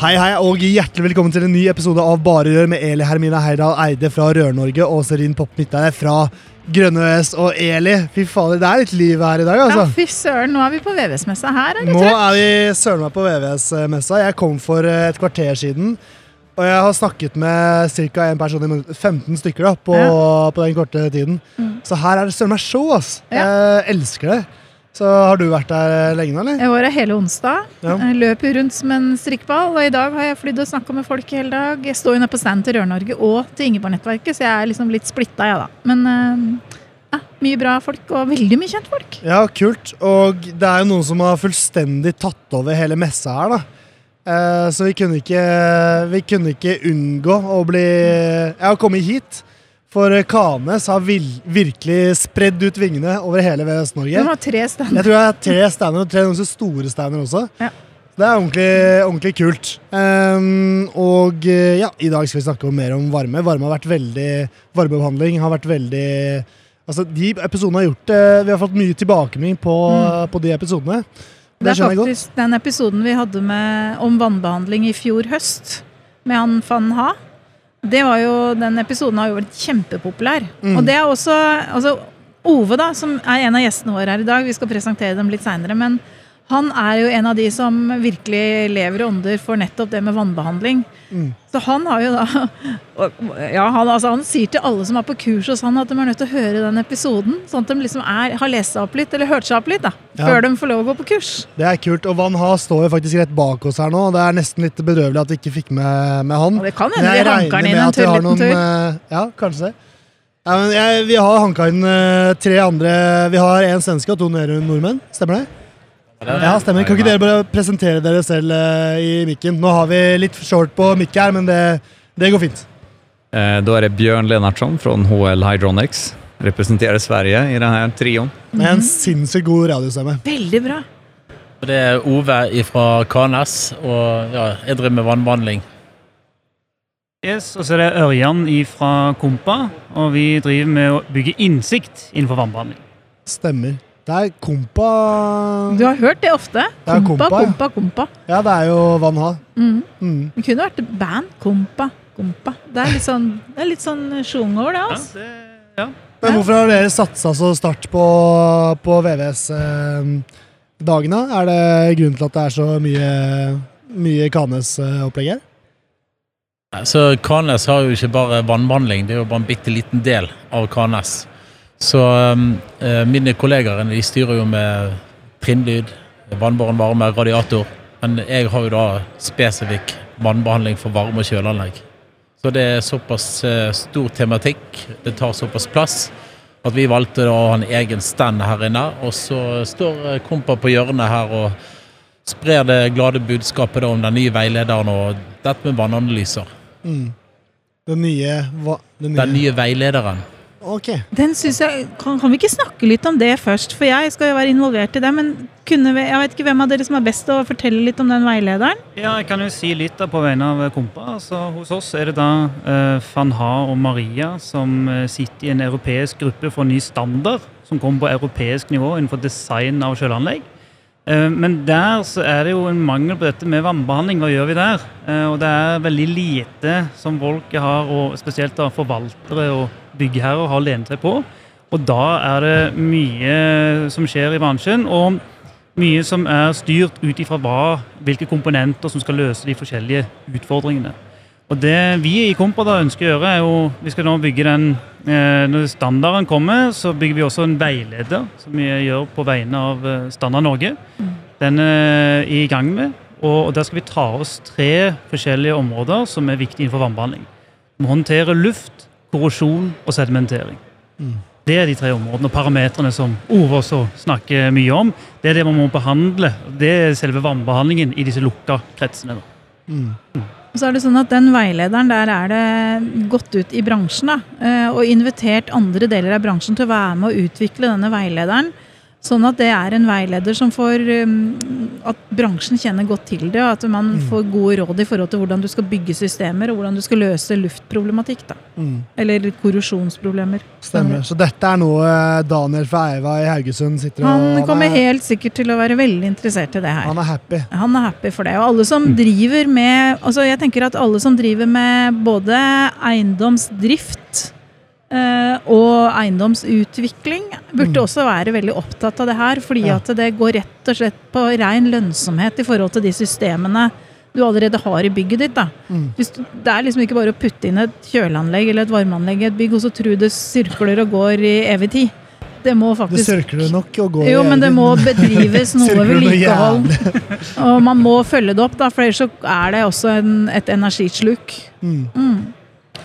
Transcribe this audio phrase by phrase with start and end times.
[0.00, 3.36] Hei, hei, og hjertelig velkommen til en ny episode av Bare Rør med Eli Hermina
[3.44, 6.14] Heidal Eide fra Rør-Norge og Serin Popp Midtveie fra
[6.72, 7.98] Grønne Øs og Eli.
[8.14, 9.82] Fy fader, det er litt liv her i dag, altså.
[9.84, 12.46] Ja, fy søren, nå er vi på VVS-messa her, Nå er vi
[12.80, 14.22] søren meg på VVS-messa.
[14.24, 15.92] Jeg kom for eh, et kvarter siden.
[16.56, 18.30] Og jeg har snakket med ca.
[18.30, 18.96] en person i minuttet.
[18.96, 20.48] 15 stykker da, på, Ja.
[20.48, 21.42] på den korte tiden.
[21.60, 21.76] Mm.
[21.84, 23.18] Så her er det søren meg show, ass.
[23.28, 23.44] Ja.
[23.44, 24.40] Jeg elsker det.
[24.96, 26.58] Så har du vært der lenge nå, eller?
[26.58, 27.68] Jeg var her hele onsdag.
[27.86, 27.94] Ja.
[28.18, 31.30] Løp rundt som en strikkball, og i dag har jeg flydd og snakka med folk
[31.36, 31.86] hele dag.
[31.86, 34.90] Jeg står jo nede på stand til Rør-Norge og til Ingeborg-nettverket, så jeg er liksom
[34.92, 35.68] litt splitta, jeg, da.
[35.88, 36.78] Men eh,
[37.14, 39.20] ja, mye bra folk, og veldig mye kjentfolk.
[39.26, 39.94] Ja, kult.
[40.02, 43.60] Og det er jo noen som har fullstendig tatt over hele messa her, da.
[44.30, 45.44] Eh, så vi kunne ikke,
[46.10, 49.44] vi kunne ikke unngå å bli Ja, å komme hit.
[49.90, 54.14] For Kanes har virkelig spredd ut vingene over hele Vest-Norge.
[54.20, 55.00] Det har tre stander.
[55.00, 57.42] Jeg tror det har tre stander, og tre ganske store stander også.
[57.58, 57.70] Ja.
[58.20, 58.68] Det er ordentlig,
[59.06, 59.70] ordentlig kult.
[59.90, 63.42] Um, og eh, ja, i dag skal vi snakke om mer om varme.
[63.46, 64.26] Varme har vært veldig
[64.76, 66.08] Varmebehandling har vært veldig
[66.90, 68.22] Altså, de episodene har gjort det.
[68.46, 69.74] Vi har fått mye tilbakemelding på,
[70.32, 71.00] på de episodene.
[71.06, 72.00] Det Det er godt.
[72.00, 75.84] faktisk den episoden vi hadde med, om vannbehandling i fjor høst,
[76.26, 77.08] med han van Ha.
[77.80, 80.46] Det var jo, Den episoden har jo vært kjempepopulær.
[80.60, 80.76] Mm.
[80.76, 81.36] Og det er også
[81.72, 81.98] altså,
[82.40, 85.28] Ove, da, som er en av gjestene våre her i dag, vi skal presentere dem
[85.28, 85.98] litt seinere, men
[86.50, 88.44] han er jo en av de som virkelig
[88.74, 90.80] lever og ånder for nettopp det med vannbehandling.
[91.10, 91.28] Mm.
[91.50, 92.24] Så han har jo da
[93.50, 95.96] ja, han, altså, han sier til alle som er på kurs hos han at de
[95.98, 98.84] er nødt til å høre den episoden, sånn at de liksom er, har lest seg
[98.86, 100.26] opp litt, eller hørt seg opp litt, da, Ja.
[100.28, 101.30] før de får lov å gå på kurs.
[101.58, 102.06] Det er kult.
[102.10, 104.02] Og Van Ha står jo faktisk rett bak oss her nå.
[104.14, 106.58] Det er nesten litt bedrøvelig at vi ikke fikk med, med han.
[106.60, 108.50] Og det kan hende vi regner inn en tur, liten tur.
[108.50, 109.74] eh, Ja, kanskje det.
[110.46, 112.92] Ja, men jeg, vi har hanka inn eh, tre andre
[113.30, 115.00] Vi har en svenske og to nordmenn.
[115.12, 115.59] Stemmer det?
[116.20, 116.84] Ja, stemmer.
[116.84, 119.56] Kan ikke dere bare presentere dere selv eh, i mikken?
[119.60, 121.80] Nå har vi litt short på mikk her, men det,
[122.20, 122.66] det går fint.
[123.32, 126.14] Eh, er är det Bjørn Lennartsson fra HL Hydronics.
[126.38, 128.30] Representerer Sverige i denne här trion.
[128.50, 130.18] Med en sinnssykt god radiostemme.
[130.24, 130.82] Veldig bra.
[131.60, 135.62] Det er Ove fra Kanes, og ja, jeg driver med vannbehandling.
[137.26, 142.10] Yes, og så er det Ørjan fra Kompa, og vi driver med å bygge innsikt
[142.12, 142.80] innenfor vannbehandling.
[143.28, 143.76] Stemmer.
[144.10, 144.86] Det er kompa
[145.78, 146.64] Du har hørt det ofte.
[146.86, 147.44] Ja, Kompa, kompa, ja.
[147.46, 148.04] kompa, kompa.
[148.26, 149.30] Ja, det er jo Van Ha.
[149.54, 149.82] Mm.
[150.00, 150.32] Mm.
[150.34, 151.26] Det kunne vært band.
[151.42, 152.52] Kompa, kompa.
[152.74, 154.80] Det er litt sånn, det er litt sånn sjung over det.
[154.82, 155.18] Ja, altså.
[155.20, 155.28] det,
[155.78, 155.86] ja.
[156.20, 158.04] Men hvorfor har dere satsa så sterkt på,
[158.84, 161.20] på VVS-dagene?
[161.38, 161.60] er det
[162.00, 163.10] grunnen til at det er så mye,
[164.08, 165.40] mye Kanes-opplegg her?
[166.86, 170.26] Så Kanes har jo ikke bare vannbehandling, det er jo bare en bitte liten del
[170.54, 171.10] av Kanes.
[171.80, 172.00] Så
[172.32, 174.96] um, eh, mine kollegaer de styrer jo med
[175.40, 175.88] trinnlyd,
[176.40, 177.64] vannbåren varme, radiator.
[178.02, 178.86] Men jeg har jo da
[179.20, 181.80] spesifikk vannbehandling for varme- og kjøleanlegg.
[182.40, 184.60] Så det er såpass eh, stor tematikk,
[185.04, 185.94] det tar såpass plass,
[186.64, 188.82] at vi valgte da å ha en egen stand her inne.
[189.04, 191.70] Og så står eh, Kompa på hjørnet her og
[192.28, 196.52] sprer det glade budskapet om den nye veilederen og dette med vannanalyser.
[196.84, 197.08] Mm.
[197.88, 198.36] Den nye,
[199.00, 199.16] den nye.
[199.16, 200.20] Den nye veilederen.
[200.60, 200.90] Ok.
[201.16, 203.72] Den synes jeg, kan, kan vi ikke snakke litt om det først?
[203.78, 205.12] For jeg skal jo være involvert i det.
[205.16, 205.30] Men
[205.64, 208.00] kunne vi, jeg vet ikke hvem av dere som er best til å fortelle litt
[208.02, 208.82] om den veilederen?
[208.98, 211.06] ja, jeg kan jo si litt da på vegne av Kompa.
[211.16, 212.28] Altså, hos oss er det da
[212.68, 217.80] eh, Fanha og Maria som eh, sitter i en europeisk gruppe for ny standard, som
[217.80, 220.44] kommer på europeisk nivå innenfor design av kjøleanlegg.
[221.08, 224.20] Eh, Men der så er det jo en mangel på dette med vannbehandling.
[224.20, 224.84] Hva gjør vi der?
[225.08, 229.70] Eh, Og det er veldig lite som folk har, og spesielt da forvaltere og
[230.00, 231.20] byggherrer har lent seg på.
[231.70, 235.20] Og da er det mye som skjer i bransjen, og
[235.78, 237.38] mye som er styrt ut ifra
[238.02, 240.02] hvilke komponenter som skal løse de forskjellige
[240.34, 240.92] utfordringene.
[241.50, 244.44] Og det vi i Kompa da ønsker å gjøre, er jo Vi skal nå bygge
[244.46, 244.66] den
[245.02, 249.64] eh, Når standarden kommer, så bygger vi også en veileder, som vi gjør på vegne
[249.72, 250.76] av eh, Standard Norge.
[251.40, 252.92] Den er i gang med.
[253.26, 257.26] Og der skal vi ta oss tre forskjellige områder som er viktige innenfor vannbehandling.
[257.80, 260.58] Vi håndterer luft, korrosjon og sedimentering.
[261.48, 264.92] Det er de tre områdene og parametrene som Ove også snakker mye om.
[265.22, 266.30] Det er det man må behandle.
[266.60, 269.16] Det er selve vannbehandlingen i disse lukka kretsene.
[269.18, 269.22] da.
[269.70, 270.28] Mm.
[270.54, 274.18] Så er det sånn at Den veilederen, der er det gått ut i bransjen da,
[274.42, 278.50] eh, og invitert andre deler av bransjen til å være med å utvikle denne veilederen.
[279.00, 281.12] Sånn at det er en veileder som får um,
[281.88, 284.00] At bransjen kjenner godt til det, og at man Mm.
[284.10, 286.98] får gode råd i forhold til hvordan du skal bygge systemer, og hvordan du skal
[287.00, 288.26] løse luftproblematikk.
[288.28, 288.34] da.
[288.58, 288.82] Mm.
[288.98, 290.40] Eller korrosjonsproblemer.
[290.60, 291.00] Stemmer.
[291.02, 294.76] Så dette er noe eh, Daniel fra Eiva i Haugesund sitter og Han kommer er,
[294.76, 296.84] helt sikkert til å være veldig interessert i det her.
[296.90, 297.40] han er happy.
[297.50, 298.36] Han er happy for det.
[298.36, 302.36] Og alle som driver med altså Jeg tenker at alle som driver med både
[302.84, 304.32] eiendomsdrift
[304.90, 307.84] og eiendomsutvikling, burde Mm.
[307.84, 309.36] også være veldig opptatt av det her.
[309.40, 309.76] Fordi Ja.
[309.76, 313.70] at det går rett og slett på ren lønnsomhet i forhold til de systemene
[314.12, 315.34] du allerede har i bygget ditt.
[315.34, 315.48] da.
[315.70, 315.92] Mm.
[315.96, 319.36] Det er liksom ikke bare å putte inn et kjøleanlegg eller et varmeanlegg i et
[319.38, 321.90] bygg, og så tro det sirkler og går i evig tid.
[322.42, 326.66] Det må Det sirkler nok og går jo, men det må bedrives noe vedlikehold.
[327.38, 330.46] Og man må følge det opp, da, for ellers så er det også en, et
[330.46, 331.34] energisluk.
[331.62, 332.32] Mm.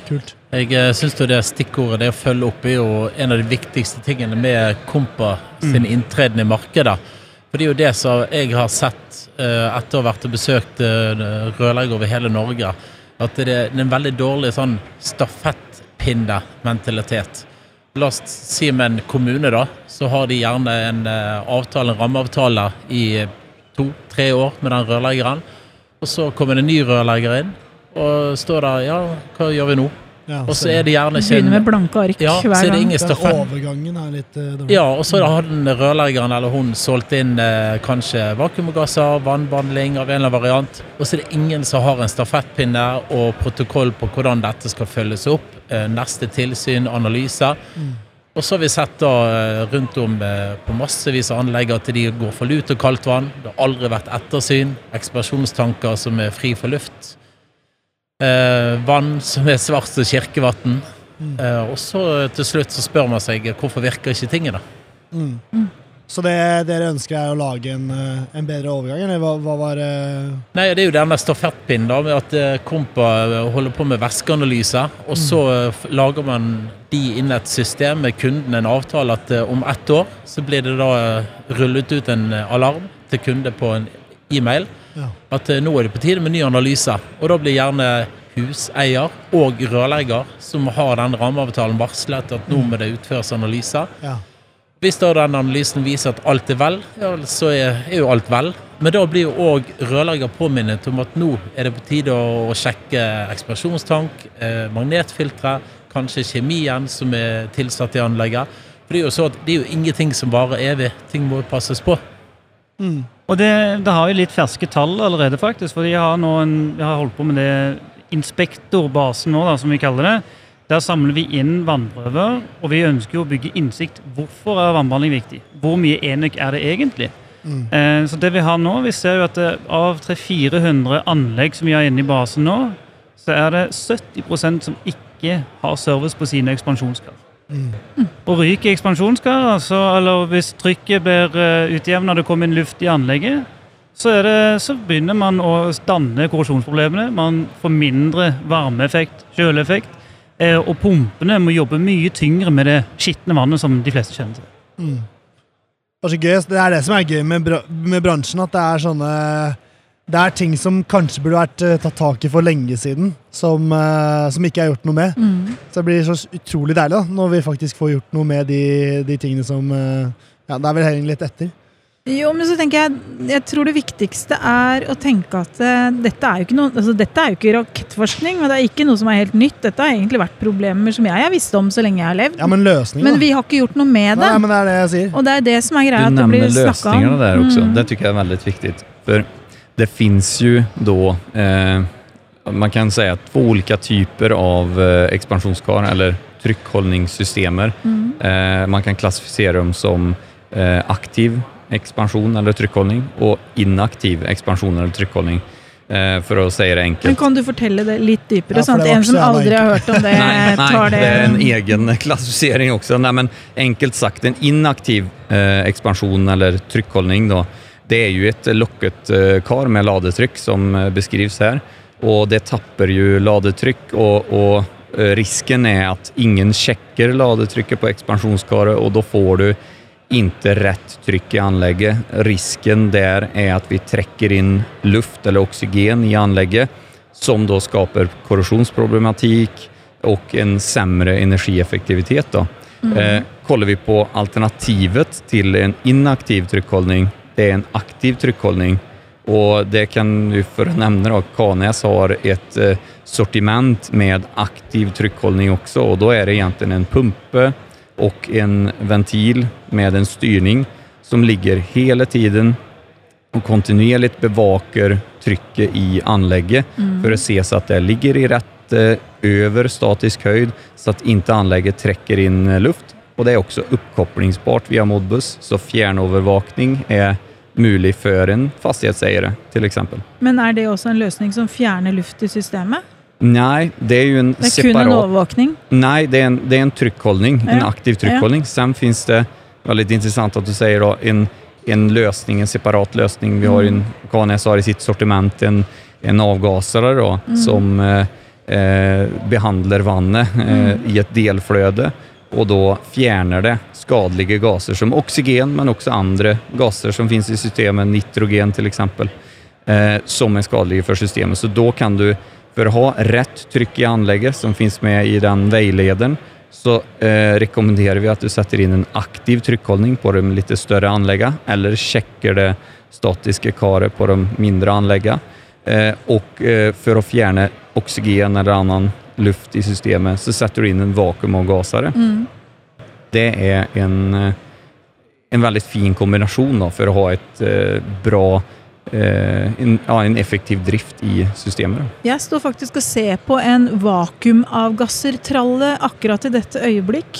[0.05, 0.19] Mm.
[0.19, 0.35] Kult.
[0.53, 4.01] Jeg uh, syns det stikkordet det å følge opp er jo en av de viktigste
[4.05, 6.99] tingene med Kompa sin inntreden i markedet.
[7.49, 10.31] For det er jo det som jeg har sett eh, etter å ha vært og
[10.35, 11.15] besøkt uh,
[11.55, 12.73] rørleggere over hele Norge,
[13.15, 17.45] at det er en veldig dårlig sånn stafettpinnementalitet.
[17.95, 21.99] La oss si med en kommune, da, så har de gjerne en eh, avtale, en
[22.01, 23.23] rammeavtale i
[23.77, 25.39] to-tre år med den rørleggeren.
[26.03, 27.55] Og så kommer det en ny rørlegger inn,
[27.95, 28.97] og står der Ja,
[29.38, 29.92] hva gjør vi nå?
[30.25, 32.71] Ja, Og så er det gjerne ikke Begynner med blanke ark ja, så hver er
[32.74, 33.42] det gang.
[33.44, 34.71] overgangen er litt eh, dårlig.
[34.74, 40.09] Ja, og så har den rørleggeren eller hun solgt inn eh, kanskje vakuumgasser, vannbehandling av
[40.09, 40.80] en eller annen variant.
[40.97, 44.89] Og så er det ingen som har en stafettpinne og protokoll på hvordan dette skal
[44.89, 45.45] følges opp.
[45.69, 47.53] Eh, neste tilsyn, analyser.
[47.77, 47.94] Mm.
[48.36, 51.94] Og så har vi sett da eh, rundt om eh, på massevis av anlegg at
[51.94, 53.30] de går for lut og kaldt vann.
[53.44, 54.74] Det har aldri vært ettersyn.
[54.98, 57.13] Ekspansjonstanker som er fri for luft.
[58.23, 60.77] Eh, vann som er svart som kirkevann.
[61.19, 61.33] Mm.
[61.35, 62.00] Eh, og så
[62.31, 64.62] til slutt så spør man seg hvorfor virker ikke tingene?
[65.12, 65.65] Mm.
[66.07, 66.35] Så det
[66.69, 70.29] dere ønsker er å lage en, eh, en bedre overgang, eller hva, hva var eh,
[70.56, 74.00] Nei, det er jo denne stafettpinnen da, med at eh, Kompa eh, holder på med
[74.00, 74.95] væskeanalyser.
[75.09, 79.35] og så eh, lager man de inn i et system med kunden en avtale at
[79.35, 83.25] eh, om ett år så blir det da eh, rullet ut en eh, alarm til
[83.27, 83.91] kunde på en
[84.31, 85.09] e-mail Ja.
[85.36, 86.95] at eh, nå er det på tide med ny analyse.
[87.19, 87.89] Og da blir gjerne
[88.36, 93.92] huseier og rørlegger som har den rammeavtalen varslet at nå må det utføres analyser.
[94.03, 94.18] Ja.
[94.83, 98.27] Hvis da den analysen viser at alt er vel, ja, så er, er jo alt
[98.30, 98.51] vel.
[98.83, 102.51] Men da blir jo òg rørlegger påminnet om at nå er det på tide å,
[102.51, 103.01] å sjekke
[103.33, 105.57] ekspansjonstank, eh, magnetfiltre,
[105.94, 108.51] kanskje kjemien som er tilsatt i anlegget.
[108.86, 110.91] For det er jo så at det er jo ingenting som varer evig.
[111.09, 111.95] Ting må jo passes på.
[112.77, 113.06] Mm.
[113.25, 113.51] Og det,
[113.86, 115.74] det har jo litt ferske tall allerede, faktisk.
[115.77, 117.54] For jeg har, en, jeg har holdt på med det
[118.13, 120.16] inspektorbasen nå, da, som vi kaller det.
[120.69, 124.01] Der samler vi inn vannprøver, og vi ønsker jo å bygge innsikt.
[124.16, 125.42] Hvorfor er vannbehandling viktig?
[125.62, 127.12] Hvor mye enøk er det egentlig?
[127.45, 127.68] Mm.
[127.69, 131.69] Eh, så det vi har nå, vi ser jo at det, av 300-400 anlegg som
[131.69, 132.57] vi har inne i basen nå,
[133.22, 137.13] så er det 70% som ikke har service på sine ekspansjonskar.
[137.50, 138.07] Mm.
[138.25, 142.89] Og ryker ekspansjonskar, altså, eller hvis trykket blir uh, utjevna, det kommer inn luft i
[142.89, 143.46] anlegget,
[143.96, 147.08] så, det, så begynner man å danne korrosjonsproblemene.
[147.15, 150.01] Man får mindre varmeeffekt, kjøleeffekt.
[150.36, 154.36] Eh, og pumpene må jobbe mye tyngre med det skitne vannet som de fleste kjenner
[154.36, 154.50] til.
[154.84, 154.98] Mm.
[156.05, 156.74] Det er.
[156.75, 159.13] Det som er gøy med bransjen, at det er sånne
[160.05, 163.65] Det er ting som kanskje burde vært eh, tatt tak i for lenge siden, som,
[163.74, 165.17] eh, som ikke er gjort noe med.
[165.17, 165.55] Mm.
[165.71, 168.63] Så det blir så utrolig deilig da, når vi faktisk får gjort noe med de,
[169.07, 171.50] de tingene som eh, Ja, det er vel heller litt etter.
[172.05, 175.57] Jo, men så tenker jeg Jeg tror det viktigste er å tenke at
[176.05, 178.85] dette er jo ikke noe altså, Dette er jo ikke rakettforskning, men det er ikke
[178.85, 179.57] noe som er helt nytt.
[179.63, 182.38] Dette har egentlig vært problemer som jeg har visst om så lenge jeg har levd.
[182.43, 184.27] Ja, men løsningen, men vi har ikke gjort noe med det.
[184.27, 185.09] Nei, men det er det jeg sier.
[185.15, 186.03] Og det er det som er greia.
[186.05, 186.62] Du at det blir også.
[186.62, 186.69] om.
[186.69, 187.41] lösningarna där.
[187.41, 187.74] Mm.
[187.79, 188.74] Det tykker jeg er veldig viktig,
[189.05, 189.25] För
[189.75, 191.82] det finns ju då, eh,
[192.51, 197.74] man kan säga två olika typer av eh, expansionskar eller tryckhållningssystemer.
[197.84, 198.13] Mm.
[198.20, 200.15] Eh, man kan klassificera dem som
[200.51, 205.41] eh, aktiv expansion eller tryckhållning och inaktiv expansion eller tryckhållning.
[205.88, 208.88] Eh, för att säga det Men kan du fortelle det litt dypere, Ja, sånn at
[208.88, 211.98] en som aldri har hørt om det, Nej, nej, tar det det är en egen
[212.05, 212.98] klassificering också.
[212.98, 217.46] Nej, men enkelt sagt, en inaktiv eh, expansion eller tryckhållning då,
[217.88, 221.62] det er jo et locket eh, kar med ladetrykk, som beskrives beskrivs
[222.01, 224.63] Og Och det tapper jo ladetrykk, og, och
[225.00, 229.54] eh, risken er at ingen sjekker ladetrykket på ekspansjonskaret, og da får du
[230.13, 231.98] ikke rett trykk i anlegget.
[232.27, 236.70] Risken der er at vi trekker inn luft eller oxygen i anlegget,
[237.13, 239.70] som da skaper korrosjonsproblematikk
[240.04, 242.32] og en sämre energieffektivitet.
[242.32, 242.46] Då.
[242.98, 248.80] Eh, kollar vi på alternativet til en inaktiv tryckhållning, det är en aktiv tryckhållning.
[249.25, 254.92] Och det kan du för att nämna då, Kanäs har ett eh, sortiment med aktiv
[254.92, 257.54] tryckhållning också och då är det egentligen en pumpe
[257.96, 260.65] och en ventil med en styrning
[261.01, 262.56] som ligger hela tiden
[263.34, 266.65] och kontinuerligt bevakar trycket i anlägget
[267.04, 271.01] för att se så att det ligger i rätt over över statisk höjd så att
[271.01, 272.94] inte anlägget träcker in eh, luft.
[273.15, 277.15] Och det er også oppkoblingsbart via Modbus, så fjernovervåkning er
[277.55, 279.63] mulig før en fastighetseiere, f.eks.
[279.63, 280.01] exempel.
[280.19, 282.84] Men er det også en løsning som fjerner luft i systemet?
[283.24, 285.53] Nei, det er jo en separat Det er kun en overvåkning?
[285.72, 288.43] Nei, det er en, det er en tryckhållning, en aktiv aktiv Ja.
[288.43, 289.22] Sen fins det,
[289.63, 291.24] veldig interessant at du sier, da, en,
[291.65, 293.39] en løsning, en separat løsning.
[293.41, 293.67] Vi har Mm.
[293.67, 295.63] en, KNS har i sitt sortiment en,
[296.03, 297.38] en avgasare då, Mm.
[297.38, 298.05] som eh,
[298.48, 300.79] eh, behandler vannet eh, Mm.
[300.91, 301.91] i et delflöde
[302.29, 307.38] och da fjerner det skadelige gaser som oxygen men også andre gaser som finnes i
[307.38, 308.79] systemet, nitrogen f.eks.,
[309.65, 311.38] eh, som er skadelige for systemet.
[311.38, 312.10] Så da kan du,
[312.55, 316.17] for å ha rett trykk i anlegget, som finnes med i den veilederen,
[316.55, 320.89] så eh, rekommenderer vi at du setter inn en aktiv trykkholdning på de litt større
[320.89, 322.51] anleggene, eller sjekker det
[322.96, 325.20] statiske karet på de mindre anleggene.
[325.65, 330.69] Eh, og eh, for å fjerne oxygen eller annan luft i systemet så setter du
[330.69, 331.91] inn en vakuumavgasare.
[331.95, 332.27] Mm.
[333.15, 334.34] Det er en, eh,
[335.31, 338.41] en veldig fin kombinasjon da, for å ha et eh, bra,
[338.91, 341.79] eh, en, ja, en effektiv drift i systemet.
[341.79, 341.86] Da.
[342.12, 347.13] Jeg står faktisk og ser på en vakuumavgassertralle akkurat i dette øyeblikk.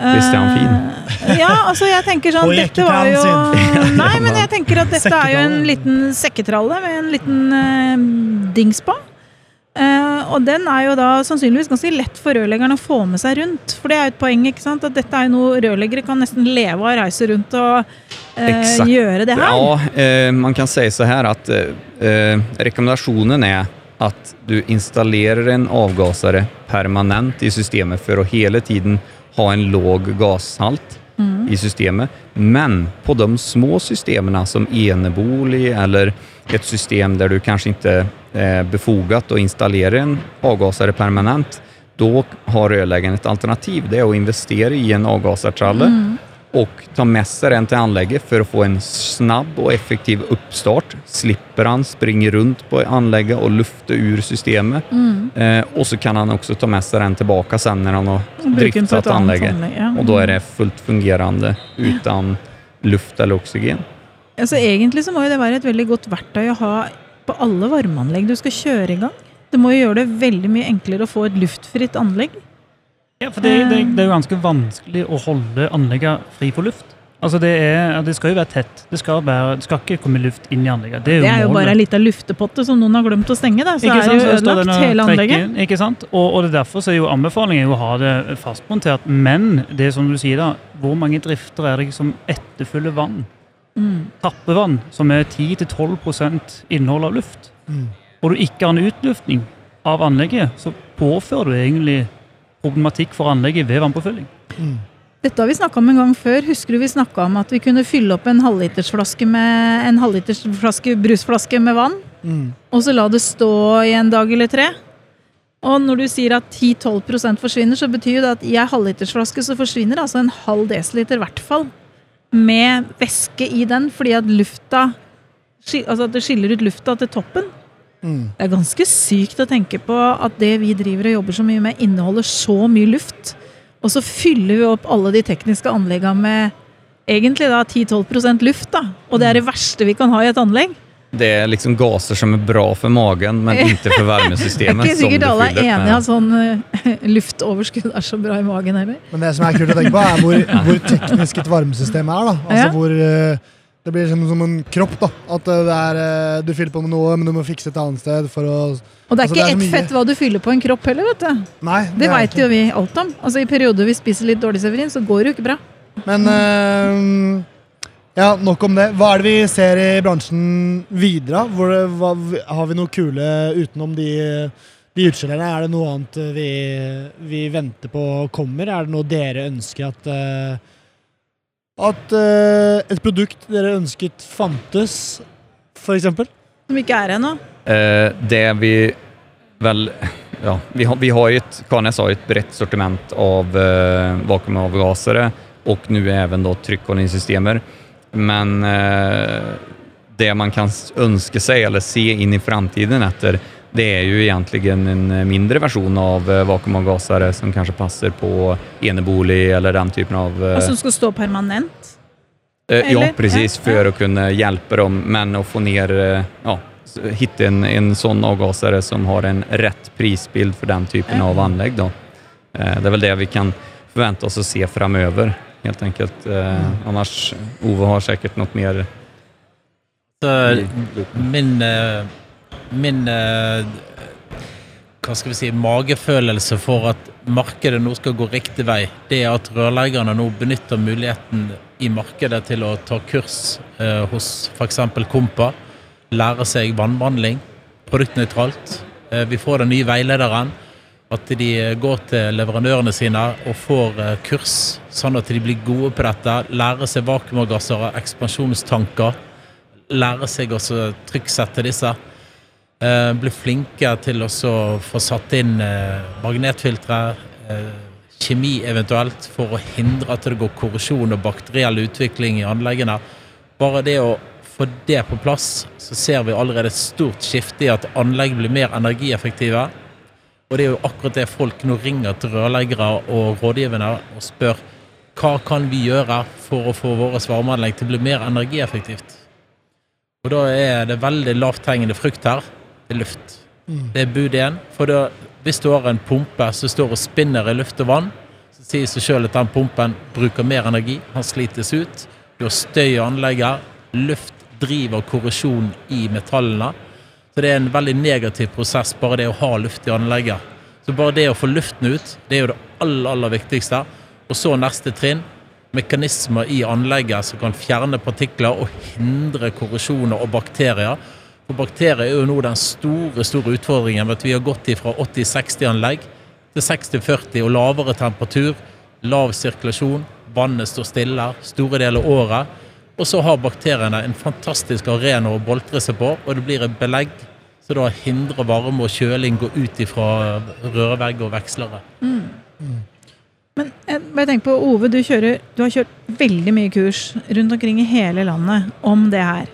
[0.00, 0.68] Visst er han fin?
[1.28, 3.20] Eh, ja, altså jeg tenker sånn Dette var jo
[4.00, 7.98] Nei, men jeg tenker at dette er jo en liten sekketralle med en liten uh,
[8.56, 8.94] dings på.
[9.76, 13.38] Eh, og den er jo da sannsynligvis ganske lett for rørleggeren å få med seg
[13.40, 13.74] rundt.
[13.80, 14.86] For det er jo et poeng, ikke sant?
[14.86, 17.92] At dette er jo noe rørleggere kan nesten leve av å reise rundt og
[18.36, 19.44] eh, gjøre det her.
[19.46, 25.66] Ja, eh, man kan si så her at eh, rekommendasjonen er at du installerer en
[25.68, 28.96] avgasere permanent i systemet for å hele tiden
[29.36, 31.48] ha en låg gashalt Mm.
[31.52, 32.08] i systemet.
[32.32, 36.12] Men på de små systemene, som enebolig eller
[36.48, 38.06] et system der du kanskje inte är
[38.70, 41.60] befogat å installere en avgasare permanent,
[41.98, 42.22] da
[42.54, 43.88] har rørleggeren et alternativ.
[43.90, 46.18] Det er å investere i en avgasartralle Mm.
[46.54, 50.96] og ta med seg den til anlegget for å få en snabb og effektiv oppstart.
[51.06, 54.82] Slipper han springe rundt på anlegget og lufte ur systemet.
[54.90, 55.30] Mm.
[55.34, 58.20] Eh, og så kan han også ta med seg den tilbake sen når han har
[58.56, 59.60] driftet anlegget.
[59.60, 59.76] den og da er anlegg.
[59.78, 59.94] Ja.
[59.98, 62.36] Och då är det fullt fungerende utan
[62.82, 63.78] luft eller oxygen.
[64.38, 66.88] Altså, egentlig så må det være et veldig godt verktøy å ha
[67.30, 69.18] på alle varmeanlegg du skal kjøre i gang.
[69.50, 72.36] Det må jo gjøre det veldig mye enklere å få et luftfritt anlegg.
[73.20, 76.96] Ja, for det, det, det er jo ganske vanskelig å holde anleggene fri for luft.
[77.20, 78.84] Altså det, er, det skal jo være tett.
[78.88, 81.02] Det skal, være, det skal ikke komme luft inn i anlegget.
[81.04, 83.36] Det er jo, Det er jo bare ei lita luftepotte som noen har glemt å
[83.36, 83.74] stenge, da.
[83.76, 85.44] Så Ikke er det jo ødelagt, hele anlegget.
[85.44, 86.06] inn, Ikke sant?
[86.08, 89.04] Og, og det er derfor så er jo anbefalingen å ha det fastmontert.
[89.04, 93.20] Men det er som du sier da, hvor mange drifter er det som etterfølger vann?
[93.80, 94.10] Mm.
[94.20, 97.50] Tappevann, som er 10-12 innhold av luft.
[97.68, 97.88] Mm.
[98.20, 99.42] Og du ikke har en utluftning
[99.88, 101.98] av anlegget, så påfører du egentlig
[102.60, 104.26] problematikk for anlegget ved vannpåfylling.
[104.58, 104.76] Mm.
[105.20, 106.44] Dette har vi snakka om en gang før.
[106.48, 110.94] Husker du vi snakka om at vi kunne fylle opp en halvlitersflaske med en halvlitersflaske
[111.00, 112.52] brusflaske med vann, Mm.
[112.70, 114.66] og så la det stå i en dag eller tre?
[115.64, 119.40] Og når du sier at 10-12% forsvinner, så betyr jo det at i ei halvlitersflaske
[119.44, 121.64] så forsvinner altså en halv desiliter i hvert fall
[122.32, 124.90] med væske i den, fordi at lufta
[125.70, 127.50] Altså at det skiller ut lufta til toppen.
[128.00, 128.32] Mm.
[128.32, 131.60] Det er ganske sykt å tenke på at det vi driver og jobber så mye
[131.60, 133.34] med, inneholder så mye luft.
[133.84, 136.56] Og så fyller vi opp alle de tekniske anleggene med
[137.10, 138.70] egentlig da 10-12% luft.
[138.72, 138.86] da.
[139.10, 140.72] Og det er det verste vi kan ha i et anlegg.
[141.10, 145.24] Det er liksom gaser som er bra for magen men ikke for er ikke sikkert
[145.26, 146.84] alle er enig i at sånn uh,
[147.16, 149.00] luftoverskudd er så bra i magen heller.
[149.10, 152.30] Men det som er kult å tenke på, er hvor, hvor teknisk et varmesystem er.
[152.30, 152.36] da.
[152.46, 152.68] Altså Ja.
[152.76, 154.92] hvor Uh, Det blir som, som en kropp.
[155.00, 155.08] da.
[155.34, 157.98] At eh, det er, Du fyller på med noe, men du må fikse et annet
[158.02, 160.60] sted for å Og det er Altså, ikke ett fett hva du fyller på en
[160.60, 161.40] kropp heller, vet du.
[161.64, 163.14] Nei, Det det veit jo vi alt om.
[163.24, 165.56] Altså I perioder vi spiser litt dårlig severin, så går det jo ikke bra.
[166.04, 167.42] Men eh,
[168.20, 168.90] ja, nok om det.
[168.98, 170.42] Hva er det vi ser i bransjen
[170.92, 171.46] videre?
[171.56, 172.12] Hvor, hva,
[172.50, 174.10] har vi noe kule utenom de
[174.96, 176.50] de utskillerne, er det noe annet vi,
[177.30, 178.68] vi venter på kommer?
[178.68, 180.56] Er det noe dere ønsker at uh,
[181.90, 184.94] At uh, et produkt dere ønsket fantes,
[185.78, 186.10] f.eks.?
[186.10, 187.36] Som ikke er ennå.
[187.64, 188.74] Uh, det vi
[189.60, 189.86] vel
[190.40, 194.20] ja, vi har, vi har ju ett, KNS har ju ett brett sortiment av uh,
[194.28, 195.30] vakuumavgasare
[195.64, 197.60] och nu även då tryckhållningssystemer.
[198.12, 199.54] Men eh,
[200.16, 203.38] det man kan ønske seg eller se inn i framtiden etter,
[203.72, 208.56] det er jo egentlig en eh, mindre versjon av eh, vakuumavgasare som kanskje passer på
[208.82, 210.40] enebolig eller den typen av...
[210.42, 211.92] eh, Og som skal stå permanent.
[212.70, 213.12] Eh, Ja, Eller?
[213.18, 213.60] precis.
[213.66, 216.58] Ja, å kunne hjelpe dem, men å få ned eh, ja,
[216.90, 221.28] Finne en, en sånn avgasare som har en rett prisbild for den typen Ja.
[221.30, 221.76] av anlegg.
[221.78, 221.86] Da.
[222.58, 223.52] Eh, Det er vel det vi kan
[223.94, 225.30] forvente oss å se framöver,
[225.62, 226.26] helt enkelt.
[226.26, 228.84] Eh, Annars, Ove har säkert något mer.
[230.22, 230.64] Så
[231.14, 232.04] min eh,
[232.70, 233.66] min eh,
[235.00, 239.32] hva skal vi si, magefølelse for at markedet nå skal gå riktig vei, det er
[239.34, 241.48] at rørleggerne nå benytter muligheten
[241.80, 244.82] i markedet til å ta kurs eh, hos f.eks.
[245.10, 245.50] Kompa,
[246.14, 247.40] lære seg vannbehandling,
[247.90, 248.76] produktnøytralt.
[249.10, 250.52] Eh, vi får den nye veilederen.
[251.10, 254.54] At de eh, går til leverandørene sine og får eh, kurs,
[254.94, 256.36] sånn at de blir gode på dette.
[256.54, 259.26] Lærer seg vakuumavgasser og ekspansjonstanker
[259.90, 260.58] Lærer seg å
[261.10, 261.90] trykksette disse.
[262.80, 264.28] Blir flinke til å
[264.80, 266.98] få satt inn eh, magnetfiltre,
[267.50, 267.72] eh,
[268.22, 273.00] kjemi eventuelt, for å hindre at det går korrosjon og bakteriell utvikling i anleggene.
[273.58, 274.14] Bare det å
[274.46, 278.52] få det på plass, så ser vi allerede et stort skifte i at anlegg blir
[278.54, 279.66] mer energieffektive.
[280.50, 284.58] Og det er jo akkurat det folk nå ringer til rørleggere og rådgivende og spør
[285.20, 289.14] hva kan vi gjøre for å få våre varmeanlegg til å bli mer energieffektivt.
[290.24, 292.42] Og da er det veldig lavthengende frukt her.
[292.88, 293.36] Det er luft.
[293.94, 294.58] Det er bud én.
[294.74, 295.04] For da,
[295.44, 298.10] hvis du har en pumpe som står og spinner i luft og vann,
[298.56, 300.98] så sier seg sjøl at den pumpen bruker mer energi.
[301.14, 302.06] Han slites ut.
[302.40, 303.62] Du har støy i anlegget.
[303.94, 306.72] Luft driver korrosjon i metallene.
[307.34, 310.42] Så det er en veldig negativ prosess, bare det å ha luft i anlegget.
[310.86, 313.84] Så bare det å få luften ut, det er jo det aller, aller viktigste.
[314.30, 315.22] Og så neste trinn
[315.76, 320.98] mekanismer i anlegget som kan fjerne partikler og hindre korrosjoner og bakterier.
[321.46, 324.94] For bakterier er jo nå den store store utfordringen med at vi har gått fra
[325.02, 326.02] 80-60-anlegg
[326.54, 328.56] til 60-40 og lavere temperatur,
[329.06, 330.02] lav sirkulasjon,
[330.34, 332.58] vannet står stille store deler av året.
[333.00, 336.74] Og så har bakteriene en fantastisk arena å boltre seg på, og det blir et
[336.80, 337.12] belegg
[337.64, 340.08] som da hindrer varme og kjøling gå ut ifra
[340.74, 341.80] rørvegg og vekslere.
[343.56, 347.56] Men jeg bare tenker på, Ove, du, kjører, du har kjørt veldig mye kurs rundt
[347.56, 349.48] omkring i hele landet om det her.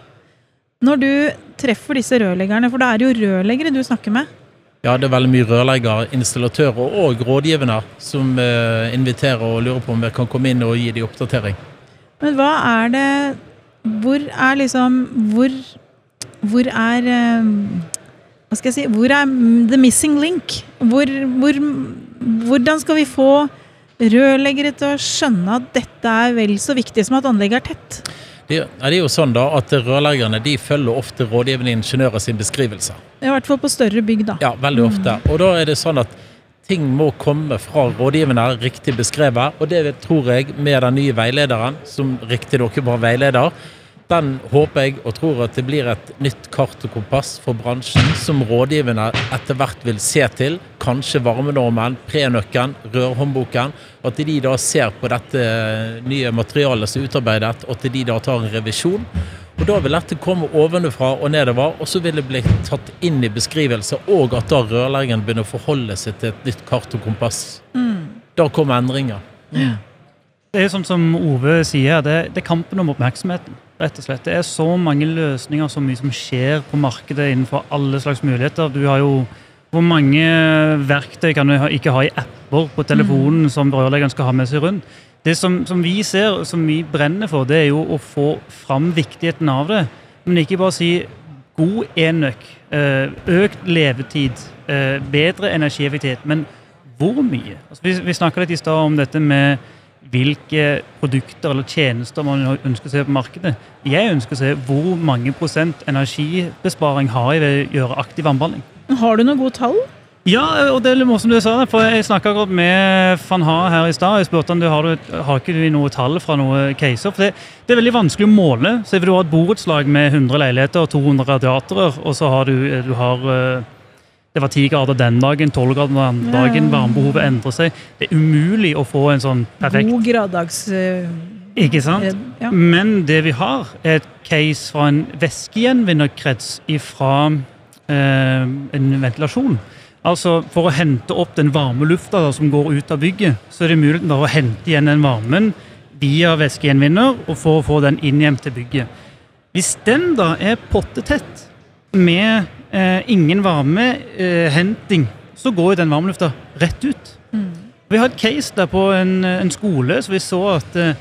[0.87, 1.13] Når du
[1.61, 4.35] treffer disse rørleggerne, for da er det jo rørleggere du snakker med.
[4.85, 9.95] Ja, det er veldig mye rørleggere, installatører og rådgivende som eh, inviterer og lurer på
[9.95, 11.57] om vi kan komme inn og gi dem oppdatering.
[12.23, 13.11] Men hva er det
[14.03, 14.97] Hvor er liksom
[15.35, 15.53] Hvor,
[16.41, 17.51] hvor er eh,
[18.49, 19.29] Hva skal jeg si Hvor er
[19.71, 20.61] the missing link?
[20.81, 21.61] Hvor, hvor,
[22.49, 23.31] hvordan skal vi få
[23.97, 28.11] rørleggere til å skjønne at dette er vel så viktig som at anlegget er tett?
[28.47, 32.95] Det, er jo sånn da at Rørleggerne de følger ofte rådgivende ingeniører sin beskrivelse.
[33.25, 34.37] I hvert fall på større bygg, da.
[34.45, 35.17] Ja, veldig ofte.
[35.33, 36.13] Og da er det sånn at
[36.67, 39.55] ting må komme fra rådgiverne riktig beskrevet.
[39.61, 43.53] Og det tror jeg med den nye veilederen, som riktignok var veileder,
[44.07, 48.13] den håper jeg og tror at det blir et nytt kart og kompass for bransjen,
[48.21, 50.61] som rådgiverne etter hvert vil se til.
[50.83, 53.75] Kanskje varmenormen, prenøkken, rørhåndboken.
[54.07, 55.43] At de da ser på dette
[56.07, 59.03] nye materialet som er utarbeidet, og at de da tar en revisjon.
[59.57, 63.25] Og Da vil dette komme ovenfra og nedover, og så vil det bli tatt inn
[63.25, 67.03] i beskrivelse, og at da rørleggeren begynner å forholde seg til et nytt kart og
[67.03, 67.63] kompass.
[68.37, 69.19] Da kommer endringer.
[69.51, 73.57] Det er jo sånn som Ove sier, det, det er kampen om oppmerksomheten.
[73.81, 74.25] Rett og slett.
[74.25, 78.73] Det er så mange løsninger, så mye som skjer på markedet innenfor alle slags muligheter.
[78.73, 79.27] Du har jo
[79.71, 80.23] Hvor mange
[80.89, 84.63] verktøy kan du ikke ha i apper på telefonen som rørleggeren skal ha med seg
[84.63, 84.85] rundt?
[85.27, 88.93] Det som, som vi ser, som vi brenner for, det er jo å få fram
[88.95, 89.81] viktigheten av det.
[90.25, 90.91] Men ikke bare si
[91.59, 96.25] god enøk, eh, økt levetid, eh, bedre energieffektivitet.
[96.25, 96.47] Men
[96.97, 97.59] hvor mye?
[97.69, 99.59] Altså, vi vi snakka litt i stad om dette med
[100.13, 100.67] hvilke
[101.01, 103.55] produkter eller tjenester man ønsker å se på markedet.
[103.87, 108.65] Jeg ønsker å se hvor mange prosent energibesparing har jeg ved å gjøre aktiv vannbehandling.
[109.01, 109.79] Har du noen gode tall?
[110.27, 110.43] Ja,
[110.75, 113.59] og det er litt morsomt du sa det, for jeg snakka akkurat med van Ha
[113.71, 114.19] her i stad.
[114.19, 117.15] Jeg spurte om du har, du, har ikke du noe tall fra noen caser.
[117.15, 118.73] For det, det er veldig vanskelig å måle.
[118.83, 122.51] Så vil du har et borettslag med 100 leiligheter og 200 radiatorer, og så har
[122.51, 122.57] du,
[122.89, 123.69] du har, eh,
[124.37, 126.67] det var 10 grader den dagen, 12 grader den dagen.
[126.73, 127.79] Varmebehovet endrer seg.
[127.99, 130.59] Det er umulig å få en sånn perfekt God graddags...
[130.69, 131.09] eh,
[131.57, 132.05] Ikke sant?
[132.05, 132.51] eh, Ja.
[132.53, 137.15] Men det vi har, er et case fra en væskegjenvinnerkrets fra
[137.89, 138.45] eh,
[138.77, 139.57] en ventilasjon.
[140.07, 143.65] Altså For å hente opp den varme lufta da, som går ut av bygget, så
[143.65, 145.49] er det mulig da, å hente igjen den varmen
[145.97, 149.03] via væskegjenvinner og for å få den inn hjem til bygget.
[149.57, 151.47] Hvis den da er pottetett
[151.97, 152.45] med
[153.09, 157.13] ingen varmehenting, så går jo den varmelufta rett ut.
[157.33, 157.51] Mm.
[157.91, 160.95] Vi har et case der på en, en skole, så vi så at eh,